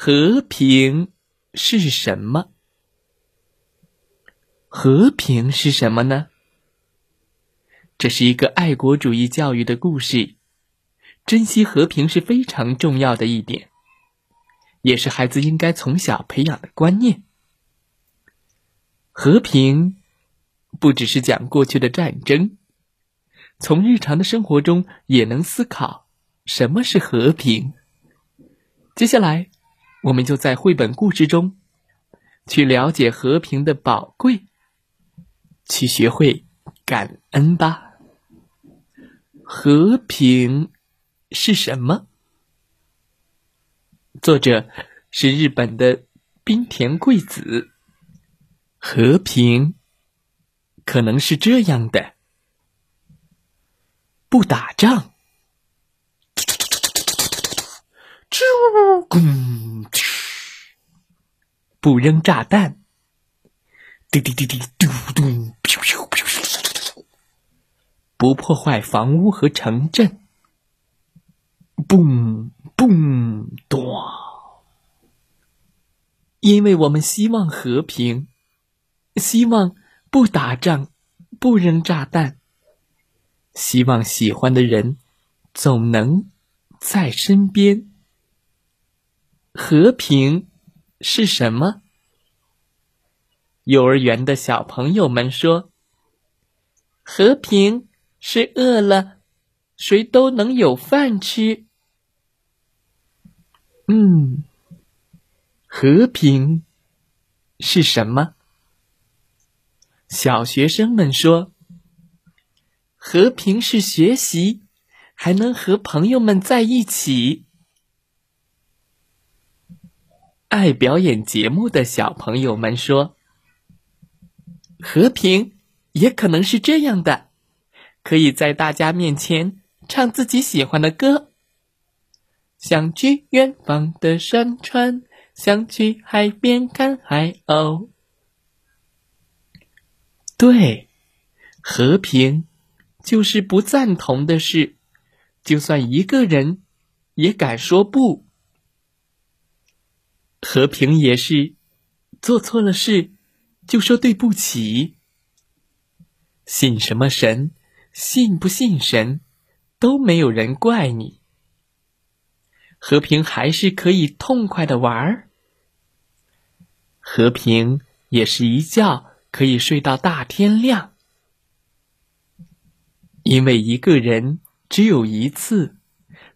[0.00, 1.08] 和平
[1.54, 2.52] 是什么？
[4.68, 6.28] 和平是什么呢？
[7.98, 10.36] 这是一个爱国主义教育的故事。
[11.26, 13.70] 珍惜和平是非常重要的一点，
[14.82, 17.24] 也是孩子应该从小培养的观念。
[19.10, 19.96] 和平
[20.78, 22.56] 不只是讲过去的战争，
[23.58, 26.06] 从日常的生活中也能思考
[26.46, 27.72] 什么是和平。
[28.94, 29.50] 接下来。
[30.02, 31.56] 我们就在绘本故事中，
[32.46, 34.46] 去了解和平的宝贵，
[35.68, 36.46] 去学会
[36.84, 37.94] 感恩吧。
[39.42, 40.70] 和平
[41.32, 42.06] 是什么？
[44.22, 44.68] 作者
[45.10, 46.04] 是日本的
[46.44, 47.70] 滨田贵子。
[48.78, 49.74] 和平
[50.84, 52.14] 可能是这样的：
[54.28, 55.12] 不打仗。
[61.80, 62.80] 不扔炸弹，
[64.10, 65.54] 滴滴滴滴，嘟嘟，
[68.16, 70.18] 不破坏房屋和城镇，
[71.76, 73.80] 嘣嘣咚。
[76.40, 78.26] 因为我们希望和平，
[79.14, 79.76] 希望
[80.10, 80.88] 不打仗，
[81.38, 82.38] 不扔炸弹，
[83.54, 84.98] 希望喜欢的人
[85.54, 86.28] 总能
[86.80, 87.88] 在身边。
[89.54, 90.48] 和平。
[91.00, 91.82] 是什么？
[93.64, 95.70] 幼儿园的小朋友们说
[97.04, 97.88] ：“和平
[98.18, 99.18] 是饿了，
[99.76, 101.66] 谁都能有饭吃。”
[103.86, 104.44] 嗯，
[105.66, 106.64] 和平
[107.60, 108.34] 是什么？
[110.08, 111.52] 小学生们说
[112.96, 114.62] ：“和平是学习，
[115.14, 117.44] 还能和朋友们在一起。”
[120.48, 123.16] 爱表演节目的小朋友们说
[124.80, 125.58] ：“和平
[125.92, 127.28] 也可能是这样的，
[128.02, 131.32] 可以在大家面前唱自己喜欢的歌。
[132.56, 135.02] 想去远方的山川，
[135.34, 137.90] 想去海边看海鸥。
[140.38, 140.88] 对，
[141.60, 142.46] 和平
[143.04, 144.76] 就是不赞同的事，
[145.44, 146.62] 就算一个人
[147.14, 148.24] 也敢说不。”
[150.40, 151.54] 和平也是，
[152.22, 153.10] 做错了事
[153.66, 154.96] 就说对不起。
[156.46, 157.50] 信什么神，
[157.92, 159.20] 信不信神，
[159.78, 161.20] 都没有人怪你。
[162.78, 165.28] 和平还是可以痛快的玩儿。
[167.00, 170.94] 和平也是一觉可以睡到大天亮。
[173.24, 175.76] 因为一个人只有一次，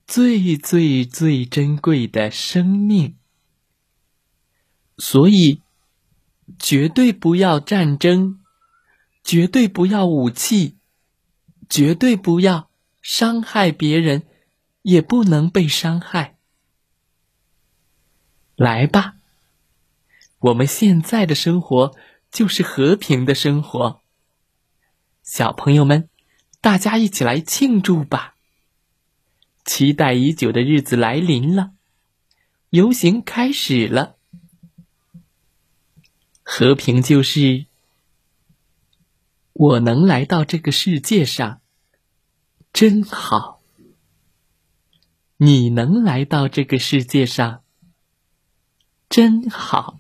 [0.07, 3.17] 最最最珍贵的生命。
[4.99, 5.61] 所以，
[6.59, 8.41] 绝对不要战争，
[9.25, 10.77] 绝对不要武器，
[11.69, 12.69] 绝对不要
[13.01, 14.23] 伤害别人，
[14.83, 16.37] 也不能被伤害。
[18.55, 19.17] 来吧，
[20.39, 21.97] 我们现在的生活
[22.31, 24.01] 就是和平的生活。
[25.23, 26.09] 小朋友们，
[26.61, 28.35] 大家一起来庆祝吧！
[29.65, 31.73] 期待已久的日子来临了，
[32.71, 34.17] 游行开始了。
[36.54, 37.64] 和平就是
[39.54, 41.62] 我能来到这个世界上，
[42.75, 43.62] 真好。
[45.38, 47.64] 你能来到这个世界上，
[49.08, 49.99] 真好。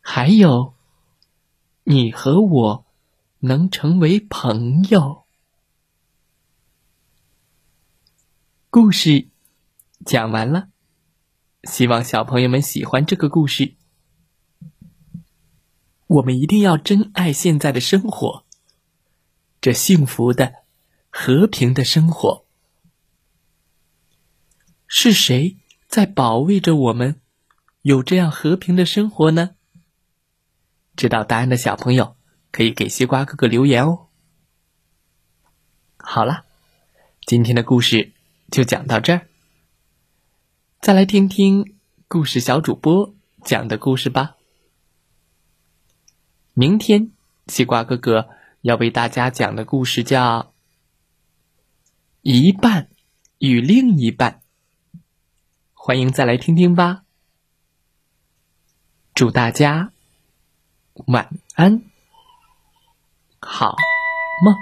[0.00, 0.76] 还有，
[1.82, 2.86] 你和我
[3.40, 5.24] 能成为朋友。
[8.70, 9.26] 故事
[10.04, 10.68] 讲完了，
[11.64, 13.74] 希望小朋友们喜欢这个故事。
[16.06, 18.44] 我们一定要珍爱现在的生活，
[19.60, 20.54] 这幸福的、
[21.10, 22.44] 和平的生活。
[24.86, 25.56] 是谁
[25.88, 27.20] 在保卫着我们
[27.82, 29.56] 有这样和平的生活呢？
[30.94, 32.16] 知道答案的小朋友
[32.52, 34.06] 可以给西瓜哥哥留言哦。
[35.96, 36.44] 好了，
[37.26, 38.12] 今天的故事
[38.50, 39.26] 就讲到这儿。
[40.80, 41.76] 再来听听
[42.06, 43.12] 故事小主播
[43.44, 44.35] 讲的故事吧。
[46.58, 47.12] 明天，
[47.48, 48.30] 西瓜哥哥
[48.62, 50.40] 要为大家讲的故事叫
[52.22, 52.88] 《一半
[53.36, 54.40] 与另一半》，
[55.74, 57.02] 欢迎再来听听吧。
[59.12, 59.92] 祝大家
[60.94, 61.82] 晚安，
[63.38, 63.76] 好
[64.42, 64.56] 梦。